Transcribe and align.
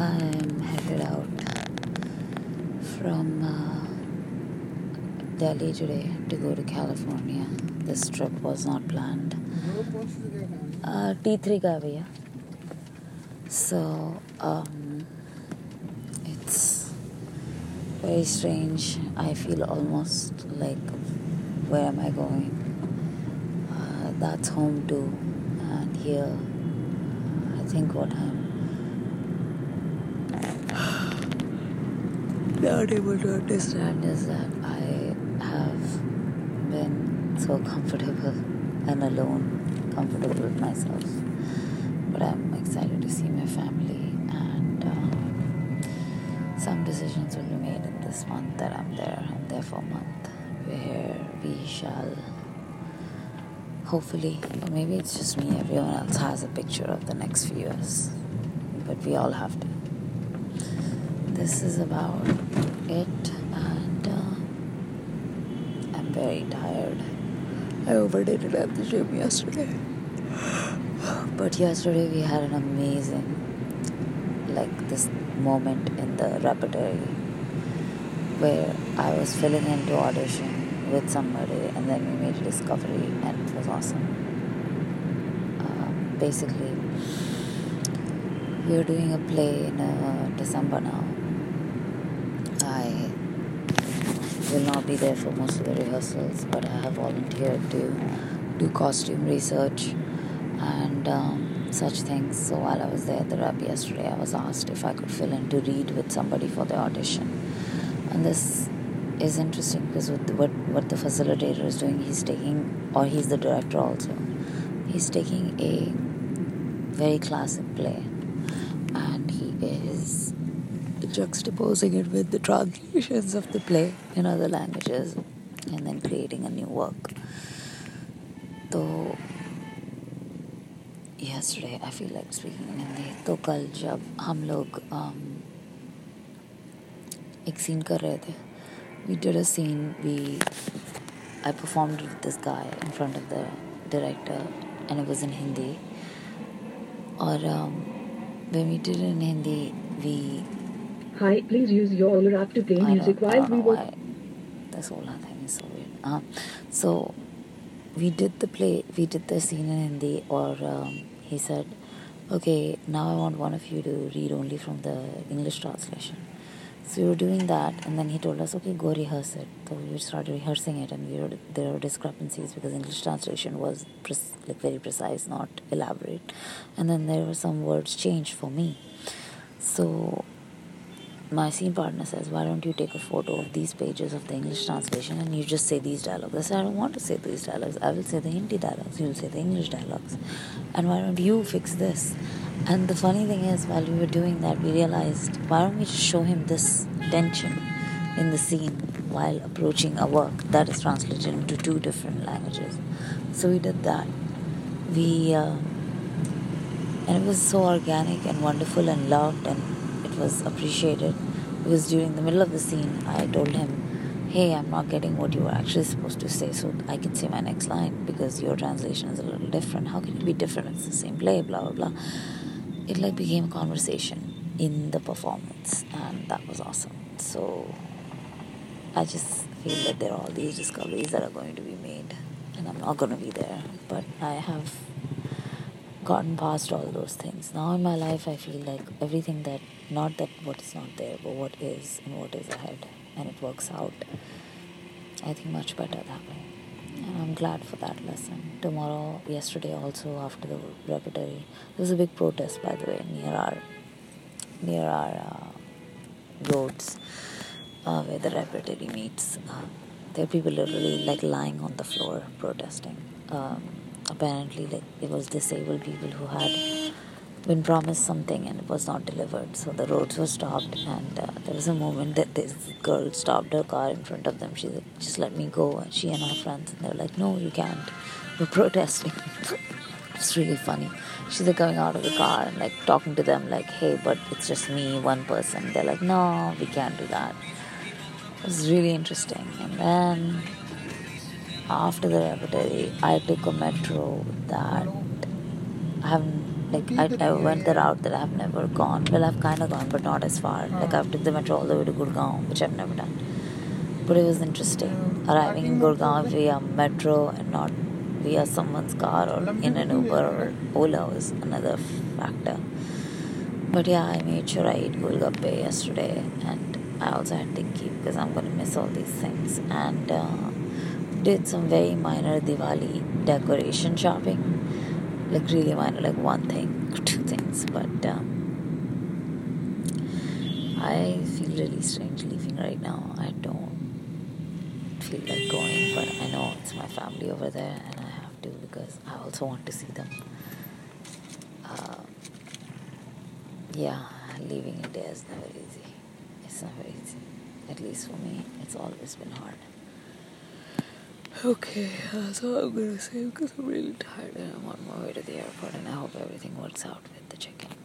I 0.00 0.16
am 0.16 0.60
headed 0.60 1.02
out 1.02 1.28
from 2.96 3.44
uh, 3.44 3.84
Delhi 5.36 5.74
today 5.74 6.10
to 6.30 6.36
go 6.36 6.54
to 6.54 6.62
California. 6.62 7.44
This 7.84 8.08
trip 8.08 8.32
was 8.40 8.64
not 8.64 8.88
planned. 8.88 9.34
Uh, 10.82 11.12
T3 11.22 11.60
Gavia. 11.60 12.06
So 13.46 14.22
um, 14.40 15.06
it's 16.24 16.90
very 18.00 18.24
strange. 18.24 18.96
I 19.18 19.34
feel 19.34 19.62
almost 19.64 20.46
like 20.56 20.78
where 21.68 21.84
am 21.84 22.00
I 22.00 22.08
going? 22.08 22.56
Uh, 23.70 24.12
that's 24.18 24.48
home 24.48 24.86
too, 24.88 25.12
and 25.70 25.94
here 25.98 26.38
I 27.58 27.64
think 27.68 27.92
what 27.92 28.10
I'm 28.12 28.49
not 32.60 32.92
able 32.92 33.18
to 33.18 33.34
understand. 33.34 34.04
Is 34.04 34.26
that 34.26 34.50
I 34.62 35.14
have 35.44 36.70
been 36.70 37.36
so 37.38 37.58
comfortable 37.58 38.34
and 38.88 39.02
alone, 39.02 39.92
comfortable 39.94 40.42
with 40.42 40.60
myself. 40.60 41.04
But 42.12 42.22
I'm 42.22 42.54
excited 42.54 43.00
to 43.02 43.08
see 43.08 43.28
my 43.28 43.46
family, 43.46 44.12
and 44.30 44.84
uh, 44.84 46.58
some 46.58 46.84
decisions 46.84 47.36
will 47.36 47.44
be 47.44 47.54
made 47.56 47.84
in 47.84 48.00
this 48.02 48.26
month 48.26 48.58
that 48.58 48.72
I'm 48.72 48.96
there. 48.96 49.26
I'm 49.28 49.48
there 49.48 49.62
for 49.62 49.76
a 49.76 49.82
month, 49.82 50.28
where 50.66 51.16
we 51.42 51.66
shall 51.66 52.16
hopefully, 53.86 54.38
or 54.62 54.70
maybe 54.70 54.94
it's 54.96 55.16
just 55.18 55.36
me, 55.36 55.58
everyone 55.58 55.92
else 55.94 56.16
has 56.16 56.44
a 56.44 56.48
picture 56.48 56.84
of 56.84 57.06
the 57.06 57.14
next 57.14 57.46
few 57.46 57.58
years, 57.58 58.10
but 58.86 58.96
we 58.98 59.16
all 59.16 59.32
have 59.32 59.58
to 59.58 59.66
this 61.40 61.62
is 61.62 61.78
about 61.78 62.20
it 62.86 63.30
and 63.54 64.06
uh, 64.06 64.34
I'm 65.96 66.12
very 66.12 66.44
tired. 66.50 67.02
I 67.86 67.94
overdid 67.94 68.44
it 68.44 68.54
at 68.54 68.74
the 68.74 68.84
gym 68.84 69.16
yesterday. 69.16 69.74
But 71.38 71.58
yesterday 71.58 72.08
we 72.08 72.20
had 72.20 72.42
an 72.42 72.52
amazing 72.52 73.28
like 74.48 74.88
this 74.90 75.08
moment 75.38 75.88
in 75.98 76.18
the 76.18 76.28
repertory 76.40 77.08
where 78.42 78.76
I 78.98 79.14
was 79.14 79.34
filling 79.34 79.64
into 79.64 79.96
audition 79.96 80.92
with 80.92 81.08
somebody 81.08 81.62
and 81.74 81.88
then 81.88 82.04
we 82.04 82.26
made 82.26 82.36
a 82.36 82.44
discovery 82.44 83.06
and 83.22 83.48
it 83.48 83.54
was 83.56 83.66
awesome. 83.66 84.04
Uh, 85.58 86.18
basically, 86.18 86.74
we 88.68 88.76
are 88.76 88.84
doing 88.84 89.14
a 89.14 89.18
play 89.32 89.64
in 89.64 89.80
uh, 89.80 90.30
December 90.36 90.80
now 90.80 91.02
I 92.62 93.10
will 94.52 94.60
not 94.60 94.86
be 94.86 94.96
there 94.96 95.14
for 95.14 95.30
most 95.30 95.60
of 95.60 95.66
the 95.66 95.74
rehearsals, 95.82 96.44
but 96.46 96.64
I 96.66 96.80
have 96.82 96.94
volunteered 96.94 97.70
to 97.70 97.94
do 98.58 98.68
costume 98.70 99.26
research 99.26 99.94
and 100.58 101.06
um, 101.08 101.68
such 101.70 102.02
things. 102.02 102.38
So 102.48 102.56
while 102.56 102.82
I 102.82 102.86
was 102.86 103.06
there 103.06 103.20
at 103.20 103.30
the 103.30 103.36
rep 103.36 103.60
yesterday, 103.60 104.08
I 104.08 104.16
was 104.16 104.34
asked 104.34 104.70
if 104.70 104.84
I 104.84 104.92
could 104.92 105.10
fill 105.10 105.32
in 105.32 105.48
to 105.50 105.60
read 105.60 105.92
with 105.92 106.10
somebody 106.10 106.48
for 106.48 106.64
the 106.64 106.76
audition. 106.76 107.26
And 108.10 108.24
this 108.24 108.68
is 109.20 109.38
interesting 109.38 109.86
because 109.86 110.10
what 110.10 110.50
what 110.76 110.88
the 110.88 110.96
facilitator 110.96 111.64
is 111.64 111.78
doing, 111.78 112.02
he's 112.02 112.22
taking, 112.22 112.90
or 112.94 113.06
he's 113.06 113.28
the 113.28 113.36
director 113.36 113.78
also. 113.78 114.16
He's 114.88 115.08
taking 115.08 115.58
a 115.60 115.92
very 116.96 117.18
classic 117.18 117.64
play, 117.76 118.02
and 118.94 119.30
he 119.30 119.54
is 119.64 119.89
juxtaposing 121.09 121.93
it 121.93 122.07
with 122.07 122.31
the 122.31 122.39
translations 122.39 123.35
of 123.35 123.51
the 123.51 123.59
play 123.59 123.93
in 124.15 124.25
other 124.25 124.47
languages 124.47 125.15
and 125.67 125.85
then 125.85 126.01
creating 126.01 126.45
a 126.45 126.49
new 126.49 126.67
work. 126.67 127.11
So 128.71 129.15
yesterday 131.17 131.79
I 131.81 131.89
feel 131.91 132.09
like 132.09 132.33
speaking 132.33 132.67
in 132.69 132.79
Hindi. 132.79 133.09
तो 133.25 133.35
कल 133.45 133.67
जब 133.75 134.01
हम 134.21 134.43
लोग 134.43 134.79
एक 137.47 137.59
scene 137.59 137.81
कर 137.89 137.99
रहे 137.99 138.17
थे 138.25 138.33
we 139.07 139.15
did 139.15 139.35
a 139.35 139.45
scene 139.45 139.81
we 140.03 140.39
I 141.47 141.51
performed 141.51 142.01
with 142.01 142.21
this 142.21 142.37
guy 142.37 142.65
in 142.81 142.91
front 142.99 143.15
of 143.15 143.29
the 143.29 143.45
director 143.89 144.41
and 144.89 144.99
it 144.99 145.07
was 145.07 145.21
in 145.23 145.31
Hindi 145.31 145.77
or 147.19 147.35
um, 147.55 147.73
when 148.51 148.69
we 148.69 148.77
did 148.77 148.97
it 148.97 149.09
in 149.09 149.21
Hindi 149.21 149.73
we 150.03 150.43
Hi, 151.18 151.42
please 151.42 151.70
use 151.70 151.92
your 151.92 152.16
Ola 152.16 152.42
app 152.42 152.52
to 152.54 152.62
play 152.62 152.80
I 152.80 152.94
music 152.94 153.20
while 153.20 153.46
we 153.46 153.58
were. 153.58 153.74
why 153.74 153.94
this 154.70 154.90
Ola 154.90 155.18
thing 155.18 155.42
is 155.44 155.54
so 155.54 155.66
weird. 155.66 155.88
Uh, 156.02 156.20
so 156.70 157.14
we 157.96 158.10
did 158.10 158.40
the 158.40 158.48
play, 158.48 158.84
we 158.96 159.06
did 159.06 159.28
the 159.28 159.40
scene 159.40 159.68
in 159.68 159.80
Hindi, 159.88 160.24
or 160.28 160.56
um, 160.62 161.06
he 161.22 161.36
said, 161.36 161.66
okay, 162.30 162.78
now 162.86 163.10
I 163.10 163.14
want 163.16 163.36
one 163.36 163.52
of 163.54 163.66
you 163.66 163.82
to 163.82 164.10
read 164.14 164.32
only 164.32 164.56
from 164.56 164.80
the 164.82 165.04
English 165.30 165.58
translation. 165.60 166.16
So 166.86 167.02
we 167.02 167.08
were 167.08 167.14
doing 167.14 167.46
that, 167.48 167.86
and 167.86 167.98
then 167.98 168.08
he 168.08 168.18
told 168.18 168.40
us, 168.40 168.54
okay, 168.54 168.72
go 168.72 168.92
rehearse 168.92 169.36
it. 169.36 169.46
So 169.68 169.74
we 169.76 169.98
started 169.98 170.32
rehearsing 170.32 170.78
it, 170.78 170.90
and 170.90 171.10
we 171.10 171.20
were, 171.20 171.36
there 171.54 171.72
were 171.72 171.78
discrepancies 171.78 172.52
because 172.54 172.72
English 172.72 173.02
translation 173.02 173.58
was 173.58 173.84
pre- 174.02 174.16
like 174.48 174.60
very 174.60 174.78
precise, 174.78 175.26
not 175.28 175.48
elaborate, 175.70 176.32
and 176.76 176.88
then 176.88 177.06
there 177.06 177.24
were 177.24 177.34
some 177.34 177.62
words 177.62 177.94
changed 177.94 178.34
for 178.34 178.50
me. 178.50 178.78
So 179.58 180.24
my 181.32 181.48
scene 181.48 181.72
partner 181.72 182.04
says, 182.04 182.28
Why 182.28 182.44
don't 182.44 182.64
you 182.64 182.72
take 182.72 182.94
a 182.94 182.98
photo 182.98 183.40
of 183.40 183.52
these 183.52 183.72
pages 183.72 184.12
of 184.12 184.26
the 184.26 184.34
English 184.34 184.66
translation 184.66 185.20
and 185.20 185.34
you 185.34 185.44
just 185.44 185.66
say 185.66 185.78
these 185.78 186.02
dialogues? 186.02 186.34
I 186.34 186.40
said, 186.40 186.58
I 186.58 186.62
don't 186.62 186.76
want 186.76 186.94
to 186.94 187.00
say 187.00 187.16
these 187.16 187.44
dialogues. 187.44 187.78
I 187.80 187.92
will 187.92 188.02
say 188.02 188.18
the 188.18 188.30
Hindi 188.30 188.58
dialogues. 188.58 189.00
You'll 189.00 189.14
say 189.14 189.28
the 189.28 189.38
English 189.38 189.68
dialogues. 189.68 190.16
And 190.74 190.88
why 190.88 191.00
don't 191.00 191.18
you 191.18 191.44
fix 191.44 191.74
this? 191.74 192.14
And 192.66 192.88
the 192.88 192.96
funny 192.96 193.26
thing 193.26 193.44
is, 193.44 193.66
while 193.66 193.84
we 193.84 193.98
were 193.98 194.06
doing 194.06 194.40
that, 194.40 194.60
we 194.60 194.72
realized, 194.72 195.36
why 195.48 195.60
don't 195.60 195.78
we 195.78 195.84
just 195.84 196.02
show 196.02 196.22
him 196.22 196.46
this 196.46 196.86
tension 197.10 197.62
in 198.16 198.30
the 198.30 198.38
scene 198.38 198.76
while 199.08 199.36
approaching 199.44 199.98
a 199.98 200.06
work 200.06 200.36
that 200.50 200.68
is 200.68 200.82
translated 200.82 201.32
into 201.32 201.56
two 201.56 201.78
different 201.78 202.26
languages? 202.26 202.76
So 203.32 203.48
we 203.48 203.60
did 203.60 203.84
that. 203.84 204.06
We, 204.94 205.32
uh, 205.34 205.56
and 207.06 207.22
it 207.22 207.26
was 207.26 207.40
so 207.40 207.62
organic 207.62 208.26
and 208.26 208.42
wonderful 208.42 208.88
and 208.88 209.08
loved 209.08 209.46
and 209.46 209.79
was 210.20 210.42
appreciated 210.42 211.14
because 211.62 211.88
during 211.90 212.14
the 212.14 212.22
middle 212.22 212.42
of 212.42 212.52
the 212.52 212.58
scene 212.58 213.02
I 213.06 213.26
told 213.26 213.48
him 213.48 214.28
hey 214.30 214.54
I'm 214.54 214.70
not 214.70 214.88
getting 214.88 215.16
what 215.16 215.34
you 215.34 215.40
were 215.40 215.56
actually 215.60 215.84
supposed 215.84 216.20
to 216.20 216.28
say 216.28 216.52
so 216.52 216.72
I 216.88 216.96
can 216.98 217.14
say 217.14 217.28
my 217.28 217.40
next 217.40 217.68
line 217.68 218.04
because 218.04 218.42
your 218.42 218.54
translation 218.56 219.08
is 219.08 219.18
a 219.18 219.22
little 219.22 219.48
different. 219.48 219.88
How 219.88 220.00
can 220.00 220.16
it 220.18 220.24
be 220.24 220.32
different? 220.32 220.68
It's 220.76 220.86
the 220.86 220.92
same 220.92 221.16
play 221.16 221.40
blah 221.42 221.62
blah 221.62 221.72
blah. 221.72 221.92
It 222.86 222.98
like 222.98 223.16
became 223.16 223.44
a 223.44 223.48
conversation 223.48 224.54
in 224.58 224.90
the 224.90 225.00
performance 225.00 225.84
and 225.92 226.28
that 226.28 226.46
was 226.46 226.60
awesome. 226.60 226.96
So 227.16 227.74
I 228.94 229.04
just 229.04 229.46
feel 229.64 229.84
that 229.86 229.98
there 229.98 230.12
are 230.12 230.20
all 230.20 230.30
these 230.32 230.56
discoveries 230.56 231.10
that 231.12 231.22
are 231.22 231.30
going 231.30 231.56
to 231.56 231.62
be 231.62 231.76
made 231.76 232.14
and 232.56 232.68
I'm 232.68 232.78
not 232.78 232.96
going 232.98 233.10
to 233.10 233.16
be 233.16 233.30
there 233.30 233.62
but 233.88 234.04
I 234.20 234.34
have 234.34 234.74
gotten 236.10 236.36
past 236.36 236.72
all 236.72 236.88
those 237.00 237.14
things. 237.14 237.52
Now 237.54 237.72
in 237.76 237.82
my 237.84 237.94
life, 237.94 238.26
I 238.26 238.34
feel 238.34 238.60
like 238.70 238.86
everything 239.00 239.44
that, 239.44 239.60
not 239.90 240.16
that 240.16 240.30
what 240.42 240.60
is 240.60 240.74
not 240.74 240.88
there, 240.96 241.16
but 241.22 241.34
what 241.42 241.54
is 241.60 242.00
and 242.04 242.18
what 242.20 242.34
is 242.34 242.48
ahead, 242.48 242.86
and 243.16 243.28
it 243.28 243.40
works 243.40 243.70
out. 243.70 243.92
I 245.22 245.32
think 245.34 245.50
much 245.50 245.76
better 245.76 246.00
that 246.10 246.22
way. 246.30 246.40
And 246.96 247.16
I'm 247.22 247.34
glad 247.34 247.64
for 247.64 247.76
that 247.76 248.04
lesson. 248.04 248.58
Tomorrow, 248.60 249.22
yesterday 249.28 249.72
also, 249.72 250.18
after 250.18 250.48
the 250.48 250.58
repertory, 250.88 251.46
there 251.76 251.84
was 251.84 251.92
a 251.92 251.96
big 252.02 252.12
protest, 252.16 252.60
by 252.60 252.74
the 252.74 252.90
way, 252.90 253.04
near 253.12 253.32
our, 253.32 253.58
near 254.62 254.86
our 255.00 255.14
uh, 255.30 256.52
roads 256.52 256.98
uh, 257.86 258.02
where 258.02 258.18
the 258.18 258.30
repertory 258.30 258.88
meets. 258.88 259.38
Uh, 259.48 259.62
there 260.14 260.24
are 260.24 260.32
people 260.36 260.50
literally 260.50 261.04
like 261.04 261.22
lying 261.22 261.60
on 261.60 261.76
the 261.76 261.84
floor 261.84 262.24
protesting. 262.40 262.96
Um, 263.28 263.79
apparently 264.10 264.66
like 264.66 264.82
it 265.00 265.10
was 265.10 265.26
disabled 265.26 265.82
people 265.82 266.08
who 266.08 266.26
had 266.26 266.92
been 267.46 267.62
promised 267.62 268.04
something 268.04 268.46
and 268.46 268.60
it 268.60 268.68
was 268.68 268.86
not 268.86 269.06
delivered. 269.06 269.56
So 269.56 269.70
the 269.70 269.86
roads 269.86 270.18
were 270.18 270.26
stopped 270.26 270.76
and 270.76 271.18
uh, 271.18 271.26
there 271.44 271.54
was 271.54 271.68
a 271.68 271.74
moment 271.74 272.16
that 272.16 272.34
this 272.34 272.54
girl 272.82 273.10
stopped 273.12 273.52
her 273.52 273.64
car 273.64 273.90
in 273.90 274.04
front 274.04 274.26
of 274.26 274.40
them. 274.40 274.54
She 274.54 274.68
like 274.68 274.98
just 274.98 275.18
let 275.18 275.36
me 275.36 275.46
go 275.46 275.78
and 275.78 275.92
she 275.92 276.10
and 276.10 276.22
her 276.22 276.34
friends 276.34 276.72
and 276.72 276.80
they're 276.80 276.94
like 276.94 277.16
no 277.16 277.36
you 277.36 277.50
can't. 277.50 277.88
We're 278.38 278.46
protesting. 278.46 279.12
It's 280.14 280.36
really 280.36 280.56
funny. 280.56 280.90
She's 281.30 281.46
like 281.46 281.56
going 281.56 281.78
out 281.78 281.96
of 281.96 282.02
the 282.02 282.10
car 282.10 282.42
and 282.42 282.58
like 282.58 282.74
talking 282.84 283.14
to 283.16 283.22
them 283.22 283.48
like 283.48 283.64
hey 283.64 283.98
but 284.04 284.18
it's 284.30 284.46
just 284.46 284.68
me 284.68 285.00
one 285.00 285.24
person. 285.24 285.72
They're 285.72 285.84
like 285.84 286.02
no 286.02 286.54
we 286.60 286.66
can't 286.66 286.96
do 286.98 287.06
that. 287.06 287.34
It 288.40 288.44
was 288.44 288.70
really 288.70 288.90
interesting. 288.90 289.46
And 289.60 289.78
then 289.78 290.42
after 291.70 292.08
the 292.08 292.20
repertory, 292.20 292.92
I 293.02 293.18
took 293.20 293.46
a 293.46 293.52
metro 293.52 294.24
that 294.48 294.86
I 296.02 296.08
haven't 296.08 296.48
Like 296.72 296.90
I, 297.02 297.26
I 297.26 297.32
went 297.32 297.64
the 297.64 297.74
route 297.74 298.02
that 298.02 298.14
I've 298.14 298.34
never 298.40 298.66
gone. 298.68 299.06
Well, 299.12 299.24
I've 299.24 299.40
kind 299.40 299.60
of 299.62 299.70
gone, 299.70 299.88
but 299.88 300.02
not 300.04 300.22
as 300.22 300.38
far. 300.38 300.68
Like 300.68 300.94
I've 300.94 301.10
took 301.10 301.24
the 301.24 301.32
metro 301.32 301.56
all 301.56 301.64
the 301.70 301.76
way 301.76 301.84
to 301.84 301.92
Gurgaon, 301.92 302.48
which 302.48 302.62
I've 302.62 302.76
never 302.76 302.94
done. 302.94 303.16
But 304.06 304.16
it 304.16 304.24
was 304.24 304.40
interesting 304.40 305.26
arriving 305.28 305.66
in 305.66 305.80
Gurgaon 305.80 306.28
via 306.28 306.60
metro 306.60 307.28
and 307.28 307.50
not 307.50 307.72
via 308.26 308.46
someone's 308.46 308.94
car 308.94 309.28
or 309.28 309.48
in 309.62 309.76
an 309.76 309.90
Uber 309.90 310.24
or 310.38 310.52
Ola 310.74 311.06
was 311.06 311.30
another 311.30 311.76
factor. 312.18 312.56
But 313.72 313.86
yeah, 313.86 314.04
I 314.04 314.22
made 314.22 314.50
sure 314.50 314.66
I 314.66 314.72
ate 314.74 314.92
Golgappe 314.92 315.58
yesterday, 315.58 316.22
and 316.44 316.78
I 317.00 317.12
also 317.12 317.36
had 317.36 317.54
Tikki 317.54 317.88
because 317.88 318.16
I'm 318.16 318.32
gonna 318.34 318.50
miss 318.50 318.76
all 318.76 318.88
these 318.88 319.14
things. 319.24 319.58
And 319.70 320.10
uh, 320.10 320.36
did 321.22 321.46
some 321.46 321.68
very 321.68 321.94
minor 321.94 322.40
Diwali 322.40 323.24
decoration 323.24 323.96
shopping, 323.96 324.40
like 325.30 325.48
really 325.50 325.74
minor, 325.74 326.00
like 326.00 326.16
one 326.16 326.48
thing, 326.48 326.92
two 327.04 327.22
things. 327.24 327.64
But 327.66 328.06
um, 328.06 328.26
I 330.80 331.18
feel 331.36 331.50
really 331.50 331.82
strange 331.82 332.24
leaving 332.24 332.56
right 332.56 332.80
now. 332.80 333.14
I 333.18 333.32
don't 333.42 334.98
feel 335.00 335.20
like 335.20 335.50
going, 335.50 335.94
but 335.94 336.08
I 336.22 336.30
know 336.30 336.54
it's 336.62 336.74
my 336.74 336.86
family 336.86 337.30
over 337.30 337.50
there, 337.50 337.80
and 337.84 338.00
I 338.00 338.10
have 338.22 338.40
to 338.42 338.48
because 338.48 338.98
I 339.06 339.16
also 339.22 339.46
want 339.46 339.66
to 339.66 339.72
see 339.72 339.86
them. 339.92 340.08
Uh, 341.64 341.96
yeah, 343.74 344.00
leaving 344.40 344.80
India 344.82 345.04
is 345.04 345.24
never 345.28 345.46
easy. 345.50 345.94
It's 346.44 346.62
never 346.62 346.88
easy. 346.88 347.18
At 347.68 347.80
least 347.80 348.08
for 348.08 348.16
me, 348.16 348.44
it's 348.62 348.74
always 348.74 349.14
been 349.16 349.30
hard. 349.32 349.54
Okay, 351.42 351.88
uh, 352.12 352.20
that's 352.20 352.44
all 352.44 352.58
I'm 352.58 352.74
gonna 352.74 352.98
say 352.98 353.24
because 353.24 353.52
I'm 353.58 353.64
really 353.64 353.94
tired 353.94 354.36
and 354.36 354.52
I'm 354.56 354.68
on 354.68 354.78
my 354.86 355.06
way 355.06 355.12
to 355.14 355.22
the 355.22 355.36
airport 355.36 355.72
and 355.72 355.88
I 355.88 355.92
hope 355.92 356.14
everything 356.14 356.54
works 356.60 356.84
out 356.84 357.02
with 357.14 357.30
the 357.30 357.38
check-in. 357.38 357.79